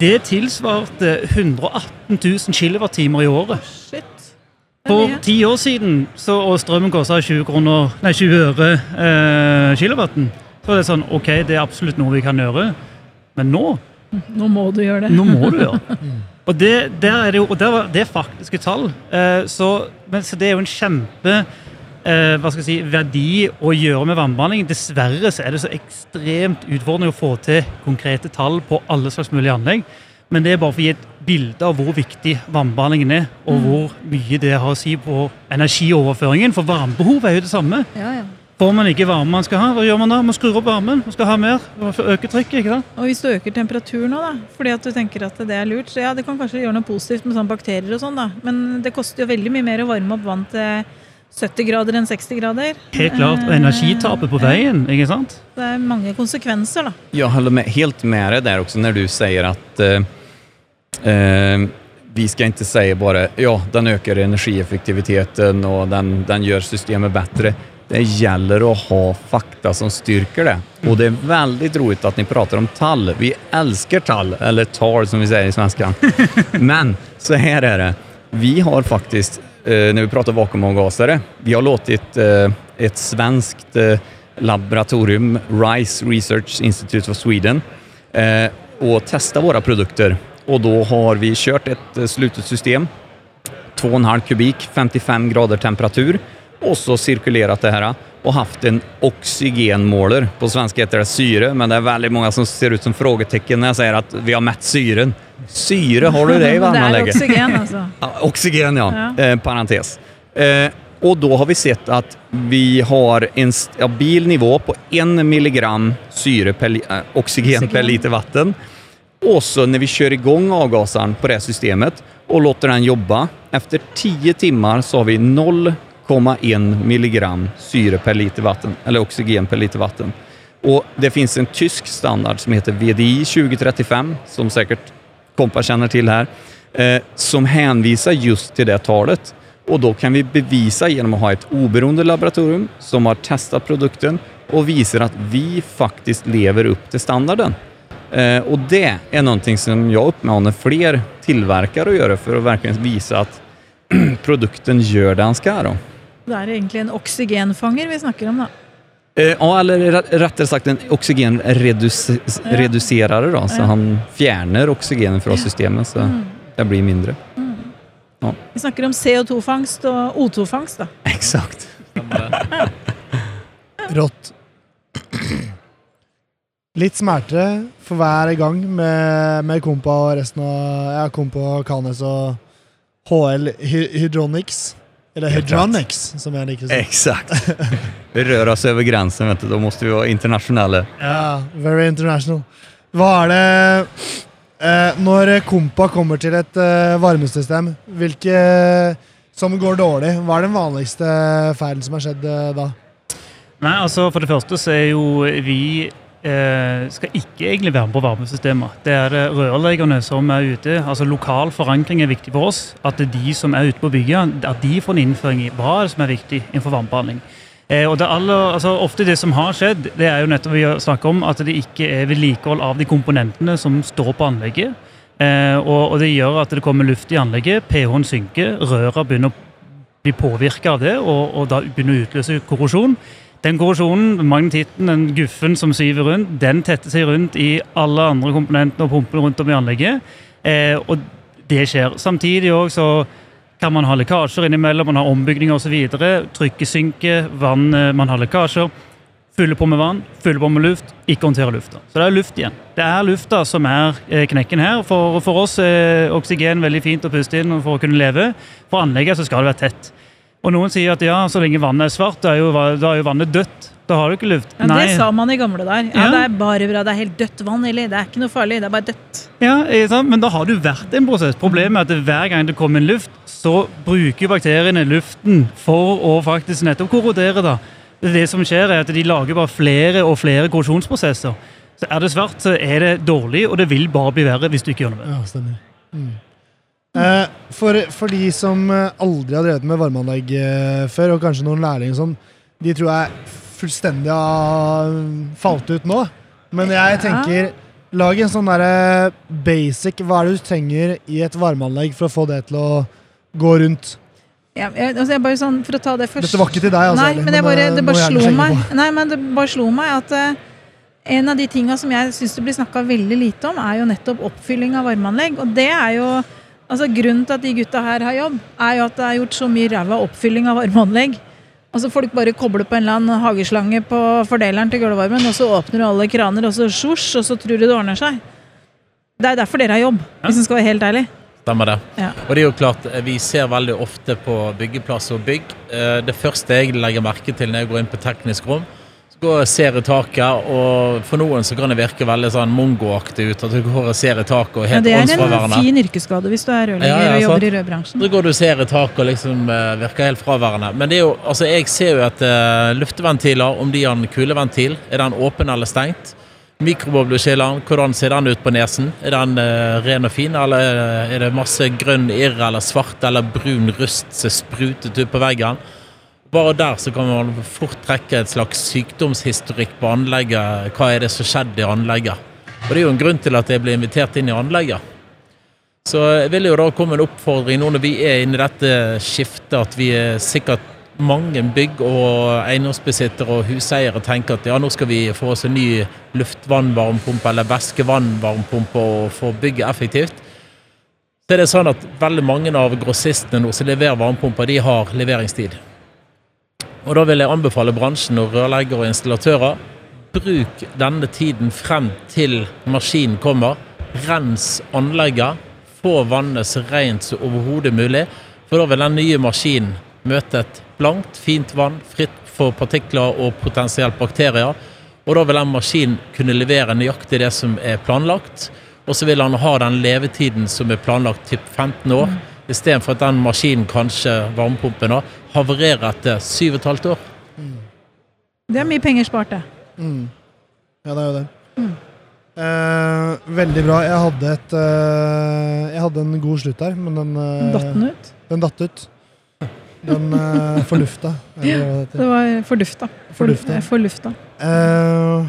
[0.00, 3.58] det tilsvarte 118 000 kWt i året.
[3.64, 4.04] Shit.
[4.84, 9.76] Er For ti år siden, så, og strømmen kosta 20, kroner, nei, 20 øre eh,
[9.80, 10.28] kilowatten,
[10.64, 12.72] så var det sånn OK, det er absolutt noe vi kan gjøre.
[13.38, 13.78] Men nå
[14.14, 15.10] Nå må du gjøre det.
[15.10, 16.12] nå må du gjøre det.
[16.44, 16.74] Og det,
[17.08, 17.56] er det jo, og
[17.94, 18.90] det er faktiske tall.
[19.08, 23.28] Eh, så, men, så det er jo en kjempe eh, hva skal jeg si, verdi
[23.58, 24.66] å gjøre med vannbehandling.
[24.70, 29.32] Dessverre så er det så ekstremt utfordrende å få til konkrete tall på alle slags
[29.34, 29.82] mulige anlegg.
[30.32, 33.60] Men det er bare for å gi et bilde av hvor viktig vannbehandlingen er, og
[33.64, 36.54] hvor mye det har å si på energioverføringen.
[36.56, 37.84] For varmebehovet er jo det samme.
[37.98, 38.24] Ja, ja.
[38.54, 40.20] Får man ikke varme man skal ha, hva gjør man da?
[40.22, 41.62] Man skrur opp varmen, man skal ha mer.
[41.80, 42.60] Man får øke trykket.
[42.60, 42.92] ikke sant?
[42.94, 46.04] Og hvis du øker temperaturen da, fordi at du tenker at det er lurt, så
[46.04, 48.28] ja, det kan kanskje gjøre noe positivt med sånne bakterier og sånn, da.
[48.46, 50.86] Men det koster jo veldig mye mer å varme opp vann til
[51.34, 52.78] 70 grader enn 60 grader.
[52.94, 53.42] Helt klart.
[53.42, 55.34] Og Eh, energitapet på veien, ikke sant?
[55.58, 56.92] Det er mange konsekvenser, da.
[57.10, 60.06] Ja, håller med, helt med deg der også, når du sier at uh,
[61.02, 61.66] uh,
[62.14, 67.56] vi skal ikke si bare ja, den øker energieffektiviteten og den, den gjør systemet bättre.
[67.88, 70.56] Det gjelder å ha fakta som styrker det.
[70.88, 73.12] Og det er veldig rolig at dere prater om tall.
[73.18, 75.94] Vi elsker tall, eller tall som vi sier i svensken.
[76.60, 77.90] Men så her er det.
[78.30, 83.98] Vi har faktisk, når när vi prater vakuumavgasare, vi har låtit et ett svenskt eh,
[84.38, 87.62] laboratorium, RISE Research Institute of Sweden,
[88.78, 90.16] å och testa våra produkter.
[90.46, 92.88] Och då har vi kört ett eh, slutet system,
[93.76, 96.18] 2,5 kubik, 55 grader temperatur
[96.64, 100.28] och sirkulert cirkulerat det her og hatt en oxygenmåler.
[100.38, 103.60] På svensk heter det syre, men det er veldig mange som ser ut som frågetecken
[103.60, 105.12] når jeg sier at vi har mätt syren.
[105.50, 107.84] Syre har du det i det er oksygen, altså.
[108.00, 108.88] Ja, oxygen, ja.
[108.96, 109.10] Ja.
[109.26, 109.98] Eh, parentes.
[110.32, 110.70] Eh,
[111.04, 112.16] og da har vi sett at
[112.48, 118.54] vi har en stabil nivå på en milligram syre per, eh, oxygen, per liter vatten.
[119.20, 123.80] Også så vi vi i gang avgasaren på det systemet og låter den jobba, efter
[123.94, 125.18] 10 timer så har vi
[126.06, 130.12] 0,1 milligram syre per liter vatten, eller oxygen per liter vatten.
[130.64, 134.92] Og det finns en tysk standard som heter VDI 2035, som säkert
[135.36, 136.26] kompa känner til her,
[136.72, 139.34] eh, som henviser just til det talet.
[139.68, 144.18] Og da kan vi bevisa gjennom å ha et oberoende laboratorium som har testat produkten
[144.52, 147.54] og viser at vi faktisk lever opp til standarden.
[148.12, 152.78] Eh, og det er noe som jeg oppfordrer flere tilverkere å gjøre, for å virkelig
[152.84, 153.40] vise at
[154.26, 155.64] produkten gjør det han skal.
[155.64, 155.93] Då.
[156.24, 158.48] Det er egentlig en oksygenfanger vi snakker om, da.
[159.16, 163.48] Eh, ja, eller rett- rättare sagt en oksygenreduserer, da.
[163.48, 166.24] så han fjerner oksygenet fra systemet så Mm.
[166.56, 167.14] det blir mindre.
[168.54, 170.86] Vi snakker om CO2-fangst og O2-fangst, da.
[171.04, 171.68] Exakt.
[173.94, 174.32] Rått.
[176.76, 182.34] Litt smertere for hver gang med, med Kompa og resten av ja, Kompa, Kanes og
[183.10, 184.72] HL Hy- Hydronics.
[185.14, 186.78] Eller Hydronics, som jeg liker å si.
[186.82, 187.30] Exakt.
[188.14, 189.48] Vi rører oss över gränsen, vet du.
[189.48, 190.86] då måste vi vara internationella.
[191.00, 192.40] Ja, very international.
[192.94, 193.44] Hva er det
[194.58, 198.38] eh, Når Kompa kommer til et eh, varmesystem, hvilke
[199.34, 201.08] som går dårlig, hva er den vanligste
[201.58, 202.68] feilen som har skjedd eh, da?
[203.64, 205.60] Nei, altså For det første så er jo vi
[206.24, 208.78] skal ikke egentlig være med på varmesystemer.
[208.84, 210.78] Det er det rørleggerne som er ute.
[210.80, 212.74] altså Lokal forankring er viktig for oss.
[212.84, 215.50] At det er de som er ute på bygget, at de får en innføring i
[215.52, 217.20] hva som er viktig innenfor varmebehandling.
[217.68, 220.64] Eh, og det aller, altså Ofte det som har skjedd, det er jo nettopp vi
[220.84, 224.74] snakker om at det ikke er vedlikehold av de komponentene som står på anlegget.
[225.20, 229.32] Eh, og, og det gjør at det kommer luft i anlegget, pH-en synker, røra begynner
[229.32, 229.36] å
[230.04, 232.98] bli påvirka av det, og, og da begynner å utløse korrosjon.
[233.44, 238.32] Den korrosjonen, magnetitten, den guffen som syver rundt, den tetter seg rundt i alle andre
[238.32, 240.14] komponentene og pumpene rundt om i anlegget.
[240.40, 241.02] Eh, og
[241.50, 241.98] det skjer.
[242.00, 242.88] Samtidig også så
[243.60, 245.76] kan man ha lekkasjer innimellom, man har ombygninger osv.
[246.32, 248.70] Trykket synker, vann, eh, man har lekkasjer.
[249.34, 251.80] Fyller på med vann, fyller på med luft, ikke håndtere lufta.
[251.90, 252.58] Så det er luft igjen.
[252.76, 254.82] Det er lufta som er eh, knekken her.
[254.86, 258.30] For, for oss er oksygen veldig fint å puste inn for å kunne leve.
[258.70, 259.92] For anlegget så skal det være tett.
[260.44, 263.00] Og noen sier at ja, så lenge vannet er svart, da er jo, da er
[263.00, 263.70] jo vannet dødt.
[263.88, 264.52] Da har du ikke luft.
[264.56, 265.90] Ja, det sa man i gamle dager.
[265.92, 266.10] Ja, Ja.
[266.12, 266.82] Det er bare bra.
[266.84, 267.88] Det er helt dødt vann, eller?
[267.88, 268.60] Det er ikke noe farlig.
[268.60, 269.20] Det er bare dødt.
[269.44, 270.08] Ja, ikke sant?
[270.08, 271.36] Men da har det jo vært en prosess.
[271.36, 276.14] Problemet er at hver gang det kommer en luft, så bruker bakteriene luften for å
[276.24, 277.42] faktisk nettopp korrodere.
[277.44, 277.58] da.
[278.00, 281.34] Det som skjer er at De lager bare flere og flere korrosjonsprosesser.
[281.76, 284.62] Så Er det svart, så er det dårlig, og det vil bare bli verre hvis
[284.64, 285.14] du ikke gjør noe med det.
[285.16, 285.54] Ja, stemmer.
[285.92, 286.10] Mm.
[287.54, 291.62] For, for de som eh, aldri har drevet med varmeanlegg eh, før, og kanskje noen
[291.62, 292.32] lærlinger som sånn,
[292.64, 294.96] de tror jeg fullstendig har
[295.38, 296.00] falt ut nå.
[296.54, 297.52] Men jeg tenker
[297.94, 299.12] Lag en sånn derre
[299.46, 302.70] basic Hva er det du trenger i et varmeanlegg for å få det til å
[303.38, 303.92] gå rundt?
[304.54, 306.72] Ja, jeg, altså jeg bare sånn, For å ta det først Dette var ikke til
[306.74, 307.04] deg, altså.
[307.04, 308.58] Nei, men, jeg bare, eh, det bare slo meg.
[308.80, 310.42] Nei, men det bare slo meg at uh,
[311.14, 313.88] en av de tinga som jeg syns det blir snakka veldig lite om, er jo
[313.90, 315.40] nettopp oppfylling av varmeanlegg.
[315.42, 316.08] Og det er jo
[316.70, 319.38] altså Grunnen til at de gutta her har jobb, er jo at det er gjort
[319.38, 321.16] så mye ræva oppfylling av varmeanlegg.
[321.74, 323.98] Altså Folk bare kobler på en eller annen hageslange på
[324.30, 327.58] fordeleren til gulvvarmen, og så åpner du alle kraner, og så sjosj, og så tror
[327.58, 328.20] du det ordner seg.
[329.18, 331.04] Det er derfor dere har jobb, hvis en skal være helt ærlig.
[331.44, 331.74] Stemmer det.
[332.00, 332.12] Ja.
[332.24, 335.42] Og det er jo klart, eh, Vi ser veldig ofte på byggeplass og bygg.
[335.70, 338.64] Eh, Det første jeg legger merke til når jeg går inn på teknisk rom,
[339.24, 343.26] går og ser i taket, og for noen så kan det virke veldig sånn mongoaktig
[343.30, 343.44] ut.
[343.46, 346.32] At du går og ser i taket og er Ja, det er en fin yrkesskade
[346.32, 348.02] hvis du er rørlegger Ja, ja, og jobber i rødbransjen.
[348.04, 350.72] Så går du og ser i taket og liksom eh, virker helt fraværende.
[350.78, 354.10] Men det er jo, altså jeg ser jo at uh, lufteventiler, om de har en
[354.14, 356.14] kuleventil, er den åpen eller stengt?
[356.64, 358.92] Mikrobobleskilleren, hvordan ser den ut på nesen?
[359.02, 363.26] Er den uh, ren og fin, eller er det masse grønn irr eller svart eller
[363.34, 365.58] brun rust som sprutet ut på veggen?
[366.34, 370.72] Bare der så kan man fort trekke et slags sykdomshistorikk på anlegget.
[370.74, 372.18] Hva er det som skjedde i anlegget?
[372.64, 374.82] Og det er jo en grunn til at jeg ble invitert inn i anlegget.
[375.86, 378.70] Så jeg vil jo da komme en oppfordring nå når vi er inne i dette
[379.04, 380.64] skiftet, at vi er sikkert
[380.96, 385.54] mange bygg og eiendomsbesittere og huseiere tenker at ja, nå skal vi få oss en
[385.54, 385.84] ny
[386.18, 390.24] luftvannvarmepumpe eller væskevannvarmepumpe og få bygget effektivt.
[391.28, 394.90] Så er det sånn at veldig mange av grossistene nå som leverer varmepumper, de har
[394.96, 395.54] leveringstid.
[396.84, 399.56] Og da vil jeg anbefale bransjen og rørleggere og installatører
[400.14, 403.56] bruk denne tiden frem til maskinen kommer.
[404.06, 405.40] Rens anlegget.
[405.80, 408.04] Få vannet så rent som overhodet mulig.
[408.48, 413.36] For da vil den nye maskinen møte et blankt, fint vann, fritt for partikler og
[413.40, 414.54] potensielt bakterier.
[415.04, 418.50] Og da vil den maskinen kunne levere nøyaktig det som er planlagt.
[418.84, 422.12] Og så vil han ha den levetiden som er planlagt, typ 15 år.
[422.48, 425.00] Istedenfor at den maskinen, kanskje varmepumpen, da,
[425.34, 426.98] havarerer etter 7,5 år.
[428.52, 429.42] Det er mye penger spart, det.
[429.80, 430.08] Mm.
[430.84, 431.26] Ja, det er jo det.
[432.34, 433.78] Eh, veldig bra.
[433.86, 437.84] Jeg hadde et eh, Jeg hadde en god slutt her, men den, eh, Datt den
[437.92, 438.10] ut?
[438.32, 438.84] den datt ut.
[439.84, 441.12] Den eh, forlufta.
[441.40, 441.56] det.
[441.92, 442.88] Det var fordufta.
[443.14, 443.60] Fordufta.
[443.62, 444.12] Forlufta.
[444.40, 445.26] Eh,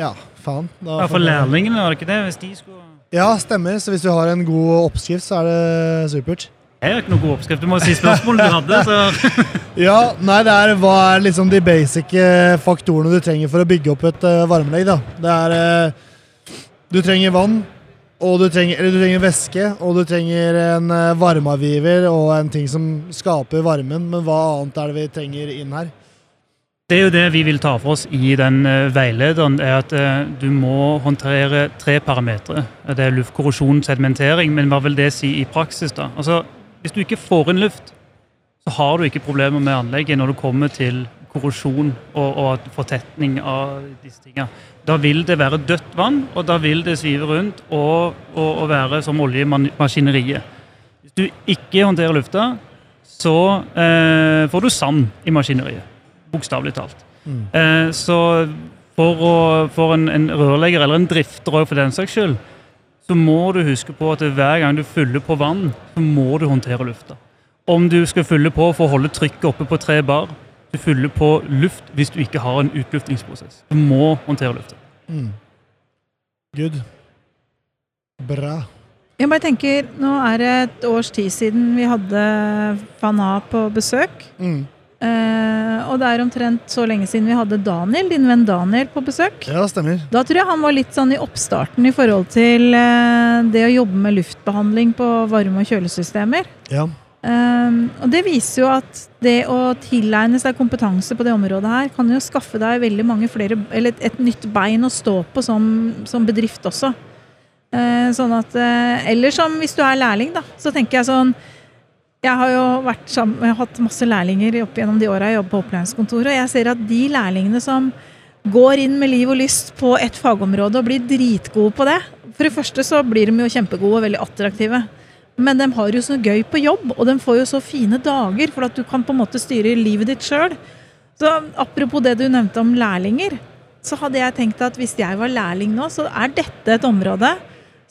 [0.00, 0.10] ja,
[0.44, 0.68] faen.
[0.80, 2.20] Da Ja, for lærlingene, var det ikke det?
[2.28, 2.80] Hvis de skulle
[3.14, 3.78] Ja, stemmer.
[3.78, 6.48] Så hvis du har en god oppskrift, så er det supert.
[6.82, 7.62] Jeg har ikke noen god oppskrift.
[7.62, 8.80] Du må si spørsmålet du hadde.
[8.88, 8.96] så...
[9.86, 13.66] Ja, nei, det er hva er liksom de basic eh, faktorene du trenger for å
[13.66, 14.98] bygge opp et uh, varmelegg, da.
[15.18, 16.52] Det er eh,
[16.94, 17.56] Du trenger vann,
[18.22, 22.52] og du trenger, eller du trenger væske, og du trenger en uh, varmeavgiver og en
[22.54, 25.90] ting som skaper varmen, men hva annet er det vi trenger inn her?
[26.90, 29.92] Det er jo det vi vil ta for oss i den eh, veilederen, er at
[29.96, 32.66] eh, du må håndtere tre parametere.
[32.90, 35.94] Det er luftkorrosjon, sedimentering, men hva vil det si i praksis?
[35.96, 36.10] da?
[36.20, 36.42] Altså,
[36.84, 37.94] Hvis du ikke får inn luft,
[38.66, 43.38] så har du ikke problemer med anlegget når det kommer til korrosjon og, og fortetning
[43.40, 44.44] av disse tingene.
[44.84, 48.68] Da vil det være dødt vann, og da vil det svive rundt og, og, og
[48.68, 50.44] være som olje i man- maskineriet.
[51.00, 52.50] Hvis du ikke håndterer lufta,
[53.08, 53.34] så
[53.72, 55.93] eh, får du sand i maskineriet.
[56.34, 57.04] Bokstavelig talt.
[57.24, 57.42] Mm.
[57.56, 58.18] Eh, så
[58.98, 59.36] for, å,
[59.74, 62.36] for en, en rørlegger, eller en drifter òg for den saks skyld,
[63.04, 66.46] så må du huske på at hver gang du fyller på vann, så må du
[66.48, 67.18] håndtere lufta.
[67.68, 70.28] Om du skal fylle på for å holde trykket oppe på tre bar,
[70.72, 73.62] du fyller på luft hvis du ikke har en utluftingsprosess.
[73.70, 74.76] Du må håndtere lufta.
[75.08, 75.30] Mm.
[76.56, 76.80] Good.
[78.28, 78.62] Bra.
[79.18, 82.22] Jeg bare tenker, Nå er det et års tid siden vi hadde
[82.98, 84.24] Fana på besøk.
[84.38, 84.64] Mm.
[85.04, 89.02] Eh, og det er omtrent så lenge siden vi hadde Daniel, din venn Daniel på
[89.04, 89.46] besøk.
[89.50, 90.00] Ja, stemmer.
[90.12, 93.72] Da tror jeg han var litt sånn i oppstarten i forhold til eh, det å
[93.80, 96.48] jobbe med luftbehandling på varme- og kjølesystemer.
[96.72, 96.88] Ja.
[97.24, 101.86] Um, og det viser jo at det å tilegne seg kompetanse på det området her,
[101.94, 105.44] kan jo skaffe deg veldig mange flere, eller et, et nytt bein å stå på
[105.44, 105.64] som,
[106.08, 106.92] som bedrift også.
[107.72, 108.52] Eh, sånn at,
[109.08, 110.44] eller som hvis du er lærling, da.
[110.60, 111.32] Så tenker jeg sånn
[112.24, 115.52] Jeg har jo sammen, jeg har hatt masse lærlinger opp gjennom de åra jeg jobber
[115.52, 117.90] på opplæringskontoret, og jeg ser at de lærlingene som
[118.54, 121.98] går inn med liv og lyst på et fagområde og blir dritgode på det
[122.34, 124.80] For det første så blir de jo kjempegode og veldig attraktive.
[125.36, 128.50] Men de har jo så gøy på jobb, og de får jo så fine dager,
[128.54, 130.56] for at du kan på en måte styre livet ditt sjøl.
[131.20, 133.36] Så apropos det du nevnte om lærlinger,
[133.84, 137.36] så hadde jeg tenkt at hvis jeg var lærling nå, så er dette et område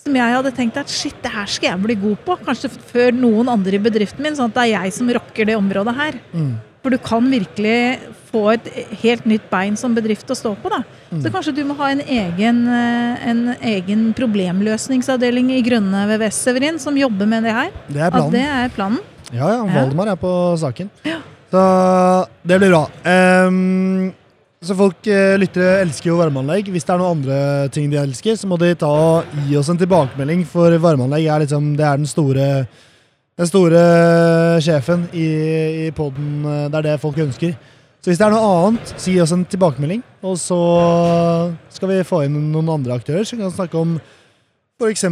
[0.04, 2.38] som jeg hadde tenkt at shit, det her skal jeg bli god på.
[2.44, 5.56] Kanskje før noen andre i bedriften min, sånn at det er jeg som rocker det
[5.60, 6.18] området her.
[6.34, 6.54] Mm.
[6.84, 7.78] For du kan virkelig
[8.28, 8.66] få et
[9.04, 10.72] helt nytt bein som bedrift å stå på.
[10.74, 10.82] da.
[11.14, 11.22] Mm.
[11.24, 16.80] Så kanskje du må ha en egen, eh, en egen problemløsningsavdeling i Grønne VVS, Severin,
[16.80, 17.72] som jobber med det her.
[17.88, 19.00] Det er At det er planen.
[19.32, 19.62] Ja, ja.
[19.64, 19.74] Ja.
[19.78, 20.90] Valdemar er på saken.
[21.54, 22.88] Så det blir bra.
[23.06, 24.12] Ehm,
[24.64, 26.72] så folk eh, lyttere elsker jo varmeanlegg.
[26.72, 27.38] Hvis det er noen andre
[27.74, 31.46] ting de elsker, så må de ta og gi oss en tilbakemelding, for varmeanlegg er
[31.46, 32.48] liksom Det er den store
[33.34, 33.80] den store
[34.62, 35.28] sjefen i,
[35.88, 36.44] i poden.
[36.70, 37.56] Det er det folk ønsker.
[38.04, 40.04] Så hvis det er noe annet, så gi oss en tilbakemelding.
[40.28, 40.60] Og så
[41.74, 43.96] skal vi få inn noen andre aktører som kan snakke om
[44.78, 45.06] f.eks.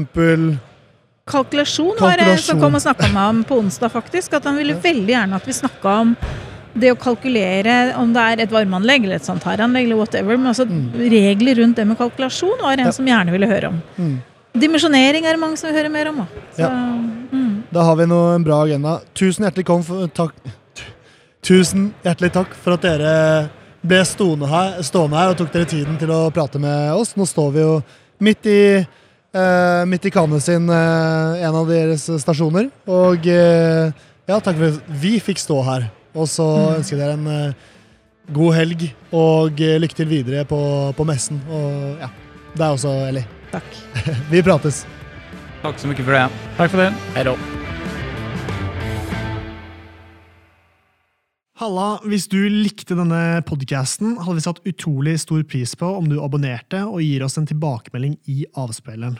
[1.31, 2.45] Kalkulasjon var det Kalkulasjon.
[2.45, 4.35] som kom og snakka med ham på onsdag, faktisk.
[4.37, 6.13] At han ville veldig gjerne at vi snakka om
[6.73, 10.37] det å kalkulere om det er et varmeanlegg eller et sanitaranlegg eller whatever.
[10.39, 12.91] Men altså regler rundt det med kalkulasjon var en Ja.
[12.91, 13.81] som gjerne ville høre om.
[13.97, 14.21] Mm.
[14.53, 16.27] Dimensjonering er det mange som vil høre mer om òg.
[16.57, 16.69] Ja.
[17.31, 17.63] Mm.
[17.71, 18.99] Da har vi noe, en bra agenda.
[19.15, 20.33] Tusen hjertelig, for, takk.
[21.41, 23.49] Tusen hjertelig takk for at dere
[23.81, 27.15] ble stående her, stående her og tok dere tiden til å prate med oss.
[27.15, 27.83] Nå står vi jo
[28.19, 28.87] midt i,
[29.31, 32.65] Uh, midt i Cannes sin, uh, en av deres stasjoner.
[32.91, 33.87] Og uh,
[34.27, 35.85] ja, takk for at vi fikk stå her.
[36.11, 36.47] Og så
[36.77, 37.69] ønsker jeg dere en eh,
[38.35, 38.83] god helg
[39.15, 40.59] og eh, lykke til videre på,
[40.97, 41.39] på messen.
[41.47, 42.11] Og ja,
[42.57, 43.27] deg også, Ellie.
[43.51, 43.79] Takk.
[44.33, 44.83] Vi prates.
[45.61, 46.27] Takk så mye for det.
[46.59, 46.91] Takk for det.
[47.15, 47.35] Hei da.
[51.61, 56.15] Halla, hvis du likte denne podcasten, hadde vi satt utrolig stor pris på om du
[56.17, 59.19] abonnerte og gir oss en tilbakemelding i avspilleren.